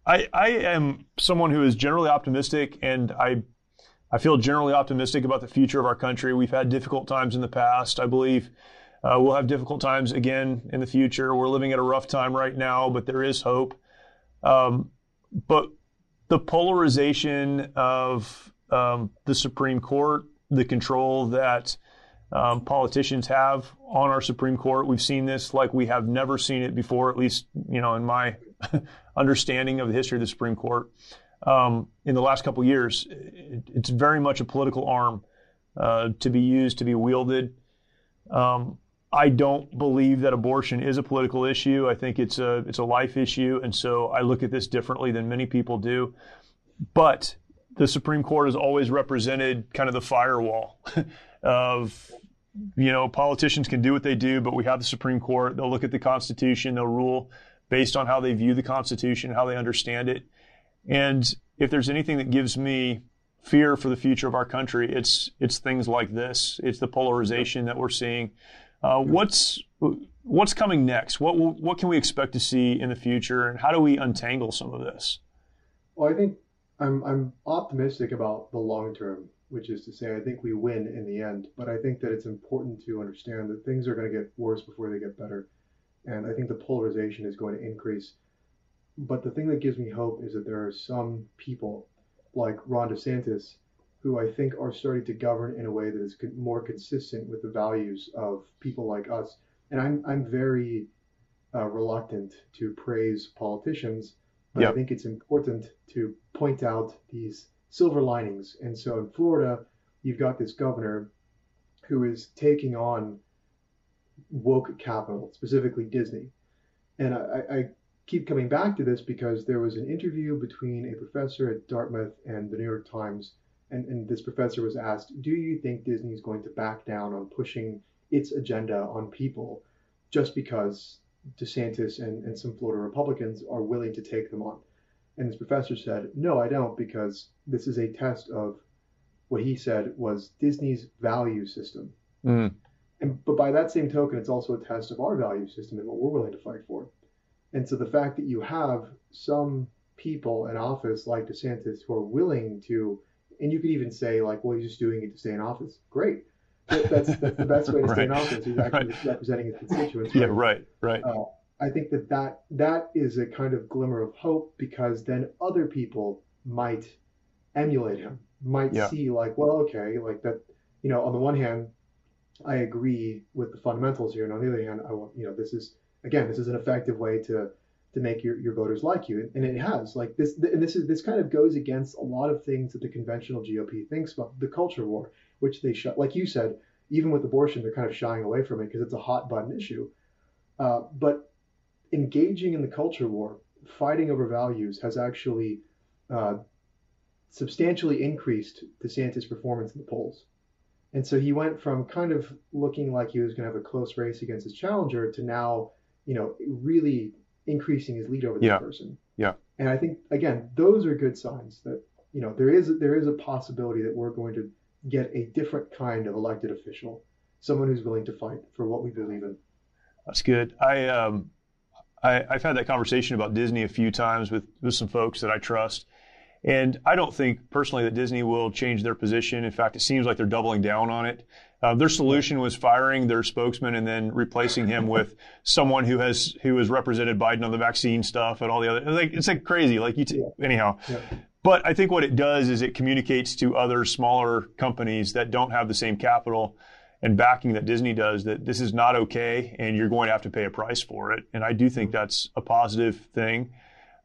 [0.06, 3.42] I, I am someone who is generally optimistic, and I,
[4.10, 6.34] I feel generally optimistic about the future of our country.
[6.34, 7.98] We've had difficult times in the past.
[7.98, 8.50] I believe
[9.02, 11.34] uh, we'll have difficult times again in the future.
[11.34, 13.74] We're living at a rough time right now, but there is hope.
[14.42, 14.90] Um,
[15.46, 15.70] but
[16.28, 21.76] the polarization of um, the Supreme Court, the control that
[22.32, 26.62] um, politicians have on our Supreme Court, we've seen this like we have never seen
[26.62, 27.10] it before.
[27.10, 28.37] At least, you know, in my
[29.16, 30.90] understanding of the history of the Supreme Court
[31.44, 33.06] um, in the last couple years.
[33.10, 35.24] It, it's very much a political arm
[35.76, 37.54] uh, to be used, to be wielded.
[38.30, 38.78] Um,
[39.12, 41.88] I don't believe that abortion is a political issue.
[41.88, 45.12] I think it's a it's a life issue, and so I look at this differently
[45.12, 46.14] than many people do.
[46.94, 47.37] But
[47.76, 50.80] the Supreme Court has always represented kind of the firewall
[51.44, 52.11] of
[52.76, 55.57] you know politicians can do what they do, but we have the Supreme Court.
[55.57, 57.30] They'll look at the Constitution, they'll rule
[57.68, 60.24] based on how they view the Constitution, how they understand it.
[60.88, 61.24] And
[61.59, 63.02] if there's anything that gives me
[63.42, 66.61] fear for the future of our country, it's it's things like this.
[66.62, 68.33] It's the polarization that we're seeing.
[68.83, 69.62] Uh, what's
[70.22, 71.20] what's coming next?
[71.20, 74.52] What what can we expect to see in the future, and how do we untangle
[74.52, 75.20] some of this?
[75.94, 76.38] Well, I think
[76.80, 80.86] I'm I'm optimistic about the long term, which is to say, I think we win
[80.88, 81.48] in the end.
[81.56, 84.62] But I think that it's important to understand that things are going to get worse
[84.62, 85.46] before they get better
[86.06, 88.12] and I think the polarization is going to increase.
[88.98, 91.86] But the thing that gives me hope is that there are some people
[92.34, 93.54] like Ron DeSantis
[94.00, 97.40] who I think are starting to govern in a way that is more consistent with
[97.40, 99.38] the values of people like us.
[99.70, 100.86] And I'm I'm very
[101.54, 104.14] uh, reluctant to praise politicians,
[104.52, 104.70] but yep.
[104.70, 108.56] I think it's important to point out these silver linings.
[108.62, 109.58] And so in Florida,
[110.04, 111.10] you've got this governor
[111.88, 113.18] who is taking on
[114.30, 116.30] woke capital, specifically Disney.
[117.00, 117.68] And I, I,
[118.06, 122.12] keep coming back to this because there was an interview between a professor at Dartmouth
[122.26, 123.32] and the New York Times,
[123.72, 127.12] and, and this professor was asked, Do you think Disney is going to back down
[127.12, 127.80] on pushing
[128.12, 129.62] its agenda on people
[130.10, 130.98] just because
[131.40, 134.58] DeSantis and, and some Florida Republicans are willing to take them on?
[135.16, 138.59] And his professor said, No, I don't, because this is a test of
[139.29, 141.92] what he said was Disney's value system.
[142.24, 142.53] Mm.
[143.00, 145.87] And, but by that same token, it's also a test of our value system and
[145.87, 146.88] what we're willing to fight for.
[147.53, 152.03] And so the fact that you have some people in office like DeSantis who are
[152.03, 153.00] willing to,
[153.40, 155.79] and you could even say like, well, he's just doing it to stay in office.
[155.90, 156.24] Great.
[156.68, 157.94] That's, that's the best way to right.
[157.94, 159.05] stay in office is actually right.
[159.05, 160.14] representing his constituents.
[160.14, 160.22] Right?
[160.22, 161.05] Yeah, right, right.
[161.05, 161.24] Uh,
[161.60, 165.66] I think that, that that is a kind of glimmer of hope because then other
[165.66, 166.86] people might
[167.54, 168.88] emulate him, might yeah.
[168.88, 170.40] see like, well, okay, like that,
[170.82, 171.68] you know, on the one hand,
[172.44, 175.34] I agree with the fundamentals here, and on the other hand, I want you know
[175.34, 177.50] this is again this is an effective way to
[177.94, 180.36] to make your, your voters like you, and it has like this.
[180.38, 183.42] And this is this kind of goes against a lot of things that the conventional
[183.42, 185.96] GOP thinks about the culture war, which they shut.
[185.96, 186.56] Like you said,
[186.90, 189.56] even with abortion, they're kind of shying away from it because it's a hot button
[189.56, 189.88] issue.
[190.58, 191.32] Uh, but
[191.92, 193.38] engaging in the culture war,
[193.78, 195.60] fighting over values, has actually
[196.10, 196.34] uh,
[197.30, 200.24] substantially increased DeSantis' performance in the polls.
[200.92, 203.64] And so he went from kind of looking like he was going to have a
[203.64, 205.72] close race against his challenger to now,
[206.06, 207.12] you know, really
[207.46, 208.58] increasing his lead over this yeah.
[208.58, 208.96] person.
[209.16, 209.32] Yeah.
[209.58, 213.06] And I think again, those are good signs that you know there is there is
[213.06, 214.50] a possibility that we're going to
[214.88, 217.02] get a different kind of elected official,
[217.40, 219.36] someone who's willing to fight for what we believe in.
[220.06, 220.54] That's good.
[220.60, 221.30] I um,
[222.04, 225.30] I, have had that conversation about Disney a few times with, with some folks that
[225.30, 225.86] I trust.
[226.44, 229.44] And I don't think personally that Disney will change their position.
[229.44, 231.26] In fact, it seems like they're doubling down on it.
[231.62, 236.36] Uh, their solution was firing their spokesman and then replacing him with someone who has
[236.42, 238.80] who has represented Biden on the vaccine stuff and all the other.
[238.80, 239.78] It's like it's like crazy.
[239.78, 240.76] Like you, t- anyhow.
[240.86, 241.00] Yeah.
[241.42, 245.52] But I think what it does is it communicates to other smaller companies that don't
[245.52, 246.58] have the same capital
[247.02, 250.22] and backing that Disney does that this is not okay and you're going to have
[250.22, 251.24] to pay a price for it.
[251.33, 253.52] And I do think that's a positive thing.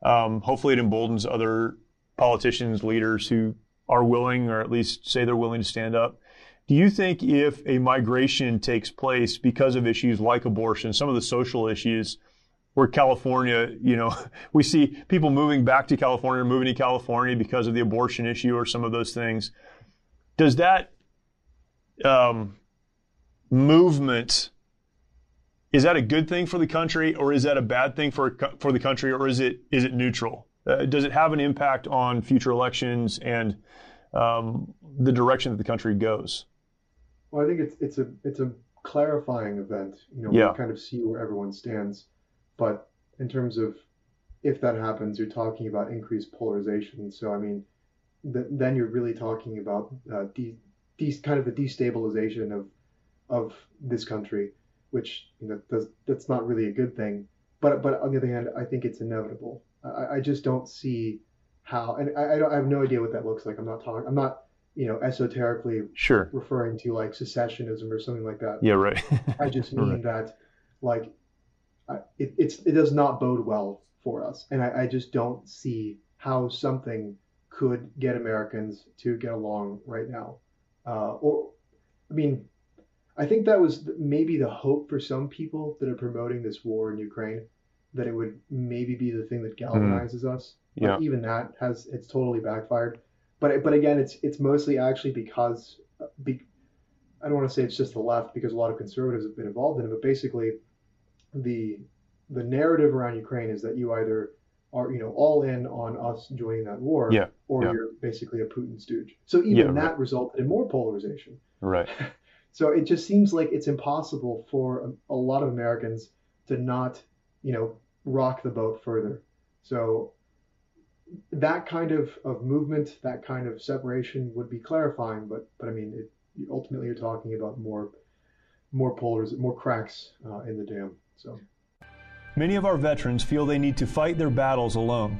[0.02, 1.78] Um, hopefully, it emboldens other
[2.17, 3.56] politicians, leaders who
[3.88, 6.19] are willing, or at least say they're willing to stand up.
[6.67, 11.15] Do you think if a migration takes place because of issues like abortion, some of
[11.15, 12.17] the social issues,
[12.75, 14.15] where California, you know,
[14.54, 18.25] we see people moving back to California, or moving to California because of the abortion
[18.28, 19.52] issue or some of those things,
[20.38, 20.91] does that
[22.06, 22.59] um,
[23.49, 24.51] movement
[25.71, 28.38] is that a good thing for the country or is that a bad thing for
[28.59, 30.47] for the country or is it is it neutral?
[30.65, 33.57] Uh, does it have an impact on future elections and
[34.13, 36.45] um, the direction that the country goes?
[37.31, 38.51] Well, I think it's it's a it's a
[38.83, 39.95] clarifying event.
[40.15, 40.51] You know, yeah.
[40.51, 42.05] we kind of see where everyone stands,
[42.57, 43.75] but in terms of
[44.41, 47.12] if that happens, you're talking about increased polarization.
[47.12, 47.63] So I mean,
[48.23, 50.57] th- then you're really talking about uh, de-
[50.97, 52.67] de- kind of the destabilization of
[53.29, 54.51] of this country,
[54.91, 57.27] which you know does, that's not really a good thing.
[57.61, 59.63] But but on the other hand, I think it's inevitable.
[59.83, 61.19] I, I just don't see
[61.63, 63.57] how, and I, I, I have no idea what that looks like.
[63.59, 64.07] I'm not talking.
[64.07, 64.43] I'm not
[64.75, 68.59] you know esoterically sure referring to like secessionism or something like that.
[68.61, 69.03] Yeah, right.
[69.39, 70.03] I just mean right.
[70.03, 70.37] that
[70.81, 71.11] like
[72.17, 75.97] it, it's it does not bode well for us, and I, I just don't see
[76.17, 77.15] how something
[77.49, 80.37] could get Americans to get along right now.
[80.85, 81.49] Uh, or,
[82.09, 82.45] I mean,
[83.19, 86.91] I think that was maybe the hope for some people that are promoting this war
[86.91, 87.41] in Ukraine,
[87.93, 89.65] that it would maybe be the thing that hmm.
[89.65, 90.36] galvanizes mm.
[90.36, 90.55] us.
[90.75, 90.95] Yeah.
[90.95, 92.99] But even that has it's totally backfired.
[93.41, 95.82] But but again, it's it's mostly actually because
[96.23, 96.41] be,
[97.21, 99.36] I don't want to say it's just the left because a lot of conservatives have
[99.36, 100.51] been involved in it, but basically
[101.34, 101.79] the
[102.29, 104.32] the narrative around Ukraine is that you either
[104.71, 107.25] are you know all in on us joining that war, yeah.
[107.49, 107.71] or yeah.
[107.73, 109.17] you're basically a Putin stooge.
[109.25, 109.99] So even that right.
[109.99, 111.38] resulted in more polarization.
[111.60, 111.89] Right.
[112.51, 116.09] So it just seems like it's impossible for a, lot of Americans
[116.47, 117.01] to not,
[117.43, 119.21] you know, rock the boat further.
[119.63, 120.13] So
[121.31, 125.71] that kind of, of movement, that kind of separation would be clarifying, but but I
[125.71, 126.12] mean, it,
[126.49, 127.91] ultimately you're talking about more
[128.71, 130.91] more polars, more cracks uh, in the dam.
[131.17, 131.39] So
[132.35, 135.19] many of our veterans feel they need to fight their battles alone.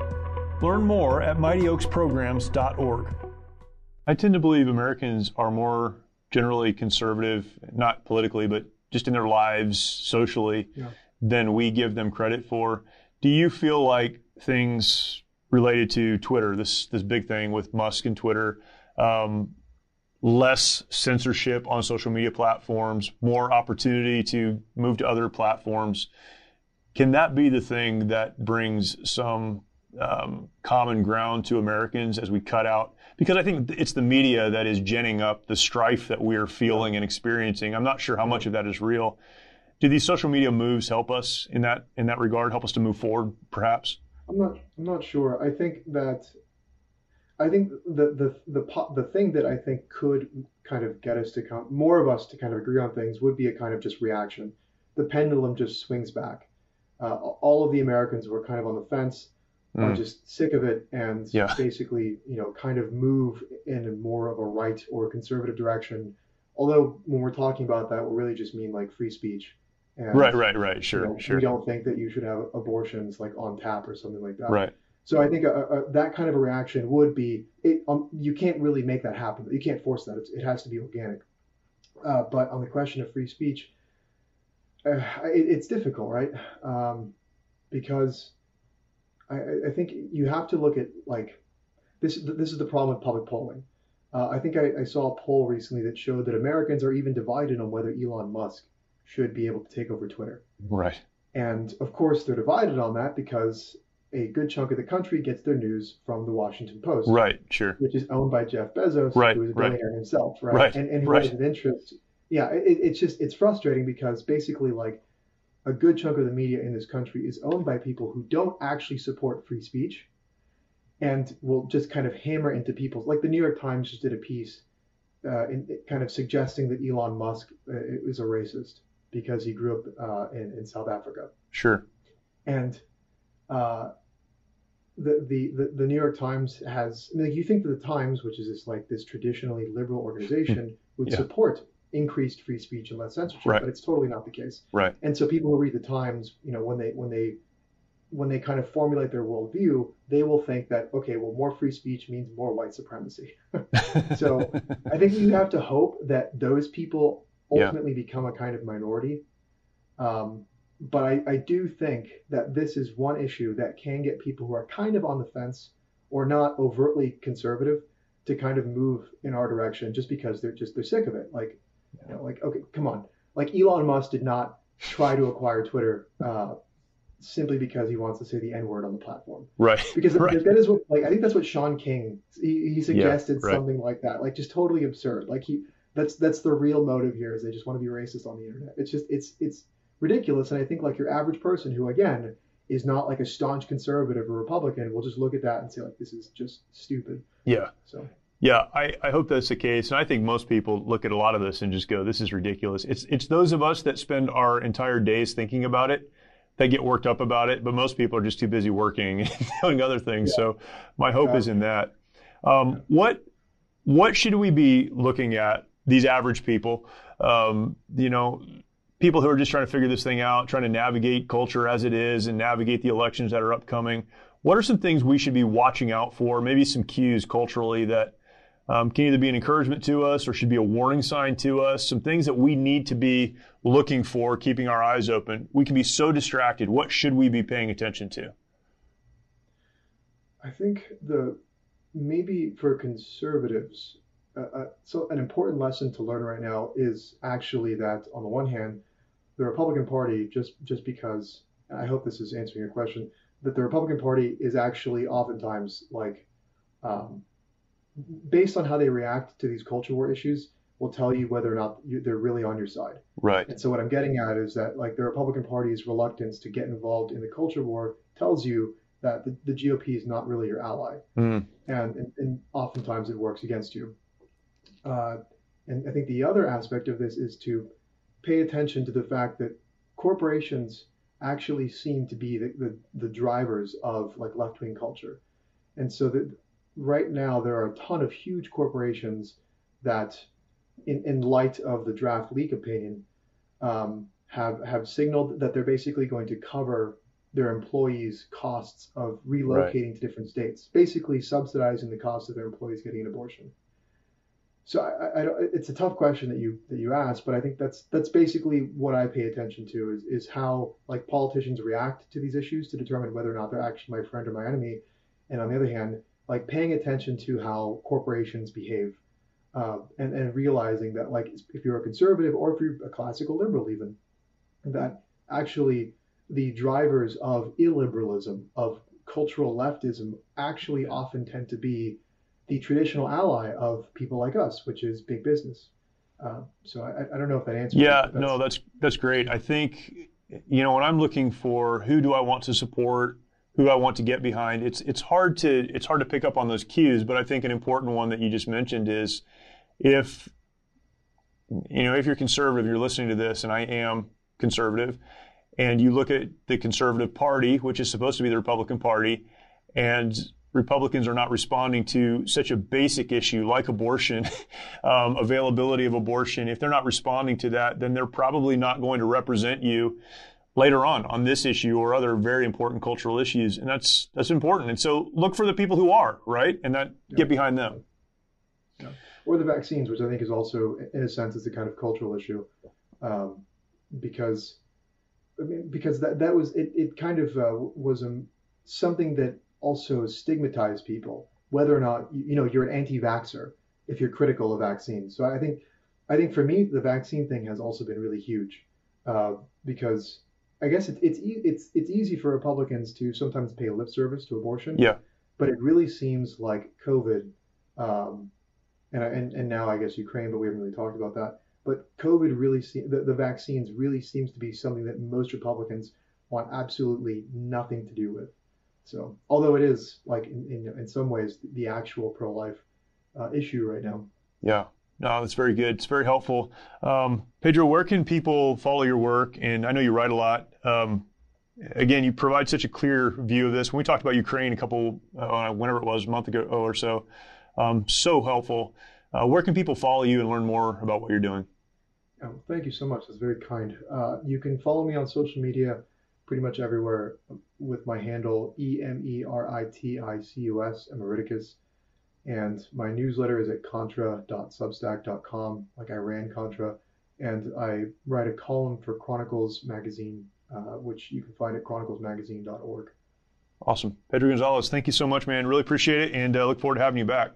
[0.61, 3.15] Learn more at mightyoaksprograms.org.
[4.05, 5.95] I tend to believe Americans are more
[6.29, 10.89] generally conservative, not politically, but just in their lives socially, yeah.
[11.19, 12.83] than we give them credit for.
[13.21, 18.15] Do you feel like things related to Twitter, this this big thing with Musk and
[18.15, 18.59] Twitter,
[18.99, 19.55] um,
[20.21, 26.09] less censorship on social media platforms, more opportunity to move to other platforms,
[26.93, 29.61] can that be the thing that brings some
[29.99, 34.49] um, common ground to Americans as we cut out because I think it's the media
[34.49, 37.75] that is ginning up the strife that we're feeling and experiencing.
[37.75, 39.19] I'm not sure how much of that is real.
[39.79, 42.51] Do these social media moves help us in that in that regard?
[42.51, 43.99] Help us to move forward, perhaps?
[44.27, 44.57] I'm not.
[44.77, 45.39] I'm not sure.
[45.43, 46.25] I think that.
[47.39, 50.27] I think the the the the thing that I think could
[50.63, 53.21] kind of get us to come more of us to kind of agree on things
[53.21, 54.53] would be a kind of just reaction.
[54.95, 56.47] The pendulum just swings back.
[56.99, 59.29] Uh, all of the Americans were kind of on the fence
[59.75, 59.83] mm.
[59.83, 61.53] are just sick of it and yeah.
[61.57, 66.15] basically, you know, kind of move in a more of a right or conservative direction.
[66.57, 69.55] Although when we're talking about that, we really just mean like free speech
[69.97, 70.83] And, right, right, right.
[70.83, 71.35] Sure, you know, sure.
[71.35, 74.49] We don't think that you should have abortions like on tap or something like that.
[74.49, 74.73] Right.
[75.03, 77.83] So I think a, a, that kind of a reaction would be it.
[77.87, 79.47] Um, you can't really make that happen.
[79.51, 80.17] You can't force that.
[80.17, 81.21] It's, it has to be organic.
[82.05, 83.71] Uh, but on the question of free speech,
[84.85, 86.31] uh, it, it's difficult, right?
[86.63, 87.13] Um,
[87.69, 88.31] because
[89.31, 91.41] I, I, think you have to look at like
[92.01, 92.19] this.
[92.21, 93.63] This is the problem with public polling.
[94.13, 97.13] Uh, I think I, I, saw a poll recently that showed that Americans are even
[97.13, 98.65] divided on whether Elon Musk
[99.05, 100.43] should be able to take over Twitter.
[100.69, 100.99] Right.
[101.33, 103.77] And of course, they're divided on that because
[104.13, 107.09] a good chunk of the country gets their news from the Washington Post.
[107.09, 107.77] Right, sure.
[107.79, 109.71] Which is owned by Jeff Bezos, right, who is a right.
[109.71, 110.53] billionaire himself, right?
[110.53, 111.23] Right, and and who right.
[111.23, 111.93] has an interest.
[112.29, 115.01] Yeah, it, it's just it's frustrating because basically like
[115.65, 118.55] a good chunk of the media in this country is owned by people who don't
[118.61, 120.07] actually support free speech
[121.01, 124.13] and will just kind of hammer into people's like the New York Times just did
[124.13, 124.61] a piece
[125.25, 128.79] uh, in, kind of suggesting that Elon Musk uh, is a racist
[129.11, 131.29] because he grew up uh, in, in South Africa.
[131.51, 131.85] Sure.
[132.47, 132.79] And
[133.49, 133.91] uh,
[134.97, 137.85] the, the, the, the New York Times has, I mean, like you think that the
[137.85, 141.17] Times, which is this like this traditionally liberal organization, would Yeah.
[141.17, 141.61] support
[141.93, 143.61] increased free speech and less censorship, Right.
[143.61, 144.63] but it's totally not the case.
[144.71, 144.95] Right.
[145.01, 147.35] And so people who read the Times, you know, when they when they
[148.09, 151.71] when they kind of formulate their worldview, they will think that okay, well, more free
[151.71, 153.33] speech means more white supremacy.
[154.17, 154.51] so
[154.91, 157.65] I think you have to hope that those people Yeah.
[157.67, 159.23] ultimately become a kind of minority.
[159.99, 160.45] Um,
[160.79, 164.55] but I, I do think that this is one issue that can get people who
[164.55, 165.71] are kind of on the fence
[166.09, 167.83] or not overtly conservative
[168.25, 171.29] to kind of move in our direction just because they're just they're sick of it.
[171.31, 171.59] Like,
[172.07, 173.05] you know, like okay, come on.
[173.35, 176.55] Like Elon Musk did not try to acquire Twitter uh,
[177.19, 179.47] simply because he wants to say the N word on the platform.
[179.57, 179.85] Right.
[179.95, 180.43] Because right.
[180.43, 183.53] that is what like I think that's what Shaun King he, he suggested right.
[183.53, 184.21] something like that.
[184.21, 185.27] Like just totally absurd.
[185.27, 185.63] Like he
[185.93, 188.45] that's that's the real motive here is they just want to be racist on the
[188.45, 188.73] internet.
[188.77, 189.65] It's just it's it's
[189.99, 192.35] ridiculous and I think like your average person who again
[192.69, 195.81] is not like a staunch conservative or Republican will just look at that and say
[195.81, 197.21] like this is just stupid.
[197.45, 197.69] Yeah.
[197.85, 198.07] So
[198.41, 199.91] Yeah, I, I hope that's the case.
[199.91, 202.21] And I think most people look at a lot of this and just go, this
[202.21, 202.85] is ridiculous.
[202.85, 206.11] It's, it's those of us that spend our entire days thinking about it
[206.57, 209.47] that get worked up about it, but most people are just too busy working and
[209.61, 210.33] doing other things.
[210.35, 210.57] So
[210.97, 211.93] my hope is in that.
[212.43, 213.23] Um, what,
[213.83, 216.87] what should we be looking at, these average people?
[217.19, 218.41] Um, you know,
[218.99, 221.83] people who are just trying to figure this thing out, trying to navigate culture as
[221.83, 224.07] it is and navigate the elections that are upcoming.
[224.41, 226.41] What are some things we should be watching out for?
[226.41, 228.15] Maybe some cues culturally that
[228.71, 231.59] um, can either be an encouragement to us or should be a warning sign to
[231.59, 231.85] us.
[231.85, 235.49] Some things that we need to be looking for, keeping our eyes open.
[235.51, 236.69] We can be so distracted.
[236.69, 238.33] What should we be paying attention to?
[240.41, 241.37] I think the
[241.93, 243.97] maybe for conservatives,
[244.37, 248.29] uh, uh, so an important lesson to learn right now is actually that on the
[248.29, 248.79] one hand,
[249.37, 251.41] the Republican Party just just because
[251.75, 253.11] I hope this is answering your question
[253.43, 256.25] that the Republican Party is actually oftentimes like
[256.83, 257.21] um,
[258.29, 261.55] based on how they react to these culture war issues will tell you whether or
[261.55, 262.95] not you, they're really on your side.
[263.21, 263.47] Right.
[263.47, 266.65] And so what I'm getting at is that like the Republican Party's reluctance to get
[266.65, 270.61] involved in the culture war tells you that the, the GOP is not really your
[270.61, 271.45] ally, Mm.
[271.67, 273.95] and, and and oftentimes it works against you.
[274.85, 275.17] Uh,
[275.67, 277.67] and I think the other aspect of this is to
[278.23, 279.59] pay attention to the fact that
[279.97, 280.85] corporations
[281.21, 285.21] actually seem to be the, the, the drivers of like left wing culture,
[285.77, 286.31] and so that
[286.75, 289.35] right now there are a ton of huge corporations
[289.83, 290.17] that,
[290.85, 293.05] in in light of the draft leak opinion,
[293.61, 296.97] um, have have signaled that they're basically going to cover
[297.33, 302.81] their employees' costs of relocating to different states, basically subsidizing the cost of their employees
[302.81, 303.49] getting an abortion.
[304.65, 307.41] So I, I, I, it's a tough question that you that you asked, but I
[307.41, 312.11] think that's that's basically what I pay attention to is is how like politicians react
[312.13, 314.79] to these issues to determine whether or not they're actually my friend or my enemy,
[315.29, 318.95] and on the other hand, like paying attention to how corporations behave,
[319.53, 323.37] uh, and and realizing that like if you're a conservative or if you're a classical
[323.37, 323.95] liberal even,
[324.65, 325.93] that actually
[326.29, 331.97] the drivers of illiberalism, of cultural leftism, actually often tend to be
[332.47, 335.69] the traditional ally of people like us, which is big business.
[336.23, 337.81] Uh, so I, I, don't know if that answers.
[337.81, 339.29] Yeah, it, no, that's that's great.
[339.29, 339.93] I think
[340.47, 343.17] you know when I'm looking for who do I want to support,
[343.55, 344.63] who I want to get behind.
[344.63, 347.43] It's it's hard to it's hard to pick up on those cues, but I think
[347.43, 349.21] an important one that you just mentioned is
[349.79, 350.29] if
[351.69, 354.97] you know if you're conservative, you're listening to this, and I am conservative
[355.57, 359.25] and you look at the conservative party, which is supposed to be the Republican Party,
[359.75, 360.17] and
[360.53, 364.25] Republicans are not responding to such a basic issue like abortion,
[364.83, 368.99] um, availability of abortion, if they're not responding to that, then they're probably not going
[368.99, 369.99] to represent you
[370.55, 373.57] later on on this issue or other very important cultural issues.
[373.57, 374.69] And that's, that's important.
[374.69, 376.59] And so look for the people who are, right?
[376.63, 377.17] And that yeah.
[377.17, 377.83] get behind them.
[378.79, 378.89] Yeah.
[379.25, 381.77] Or the vaccines, which I think is also, in a sense, is a kind of
[381.77, 382.45] cultural issue.
[383.01, 383.43] Um,
[383.99, 384.57] because,
[385.39, 388.21] I mean, because that, that was, it, it kind of uh, was a,
[388.65, 393.51] something that also stigmatized people, whether or not you know you're an anti-vaxxer
[393.87, 395.15] if you're critical of vaccines.
[395.15, 395.61] So I think
[396.09, 398.65] I think for me the vaccine thing has also been really huge
[399.05, 399.33] uh,
[399.65, 400.19] because
[400.61, 404.37] I guess it, it's it's it's easy for Republicans to sometimes pay lip service to
[404.37, 404.77] abortion.
[404.77, 404.95] Yeah.
[405.37, 407.29] But it really seems like COVID,
[407.77, 408.29] um,
[408.93, 411.39] and, and and now I guess Ukraine, but we haven't really talked about that.
[411.63, 415.93] But COVID really se- the, the vaccines really seems to be something that most Republicans
[416.29, 418.29] want absolutely nothing to do with.
[418.83, 422.57] So, although it is like in, in, in some ways the actual pro life
[423.19, 424.05] uh, issue right now.
[424.41, 424.65] Yeah.
[425.01, 425.75] No, that's very good.
[425.75, 426.51] It's very helpful.
[426.83, 429.35] Um, Pedro, where can people follow your work?
[429.41, 430.53] And I know you write a lot.
[430.63, 431.07] Um,
[431.75, 433.73] again, you provide such a clear view of this.
[433.73, 436.75] When we talked about Ukraine a couple, uh, whenever it was, a month ago or
[436.75, 437.07] so,
[437.57, 438.75] um, so helpful.
[439.11, 441.47] Uh, where can people follow you and learn more about what you're doing?
[442.23, 443.05] Oh, thank you so much.
[443.07, 443.75] That's very kind.
[443.91, 445.81] Uh, you can follow me on social media
[446.27, 447.15] pretty much everywhere
[447.57, 451.55] with my handle E M E R I T I C U S Emeriticus.
[452.25, 456.75] And my newsletter is at contra.substack.com, like Iran Contra.
[457.19, 462.89] And I write a column for Chronicles Magazine, uh, which you can find at chroniclesmagazine.org.
[463.65, 463.95] Awesome.
[464.11, 465.45] Pedro Gonzalez, thank you so much, man.
[465.45, 467.31] Really appreciate it and uh, look forward to having you back.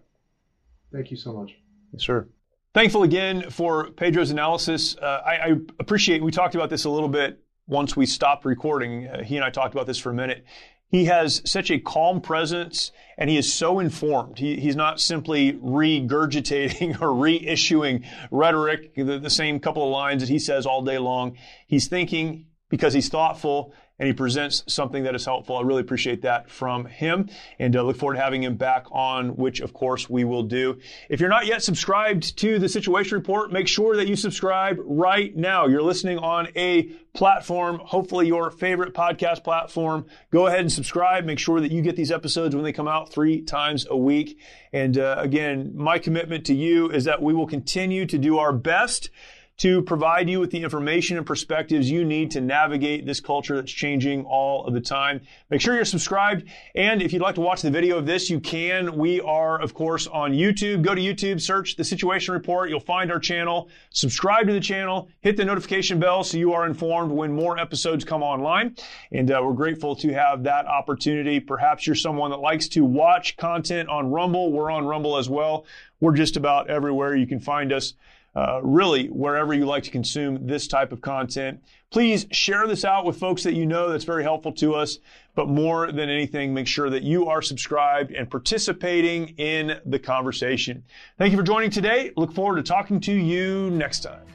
[0.92, 1.56] Thank you so much.
[1.92, 2.28] Yes, sir.
[2.74, 4.98] Thankful again for Pedro's analysis.
[4.98, 9.08] Uh, I, I, appreciate, we talked about this a little bit once we stopped recording,
[9.08, 10.46] uh, he and I talked about this for a minute.
[10.88, 14.40] He has such a calm presence and he is so informed.
[14.40, 20.30] He, he's not simply regurgitating or reissuing rhetoric, the, the same couple of lines that
[20.30, 21.38] he says all day long.
[21.68, 25.58] He's thinking because he's thoughtful and he presents something that is helpful.
[25.58, 27.30] I really appreciate that from him
[27.60, 30.80] and uh, look forward to having him back on, which of course we will do.
[31.10, 35.36] If you're not yet subscribed to the Situation Report, make sure that you subscribe right
[35.36, 35.68] now.
[35.68, 36.84] You're listening on a
[37.14, 40.06] platform, hopefully your favorite podcast platform.
[40.32, 41.24] Go ahead and subscribe.
[41.24, 44.40] Make sure that you get these episodes when they come out three times a week.
[44.74, 48.52] And uh, again, my commitment to you is that we will continue to do our
[48.52, 49.10] best
[49.58, 53.72] to provide you with the information and perspectives you need to navigate this culture that's
[53.72, 55.22] changing all of the time.
[55.50, 56.44] Make sure you're subscribed.
[56.76, 58.98] And if you'd like to watch the video of this, you can.
[58.98, 60.82] We are, of course, on YouTube.
[60.82, 62.70] Go to YouTube, search the Situation Report.
[62.70, 63.70] You'll find our channel.
[63.92, 65.08] Subscribe to the channel.
[65.22, 68.76] Hit the notification bell so you are informed when more episodes come online.
[69.14, 71.40] And uh, we're grateful to have that opportunity.
[71.40, 74.52] Perhaps you're someone that likes to watch content on Rumble.
[74.52, 75.66] We're on Rumble as well.
[76.02, 77.16] We're just about everywhere.
[77.16, 77.94] You can find us
[78.36, 81.62] uh, really wherever you like to consume this type of content.
[81.90, 85.00] Please share this out with folks that you know that's very helpful to us.
[85.36, 90.84] But more than anything, make sure that you are subscribed and participating in the conversation.
[91.18, 92.12] Thank you for joining today.
[92.18, 94.35] Look forward to talking to you next time.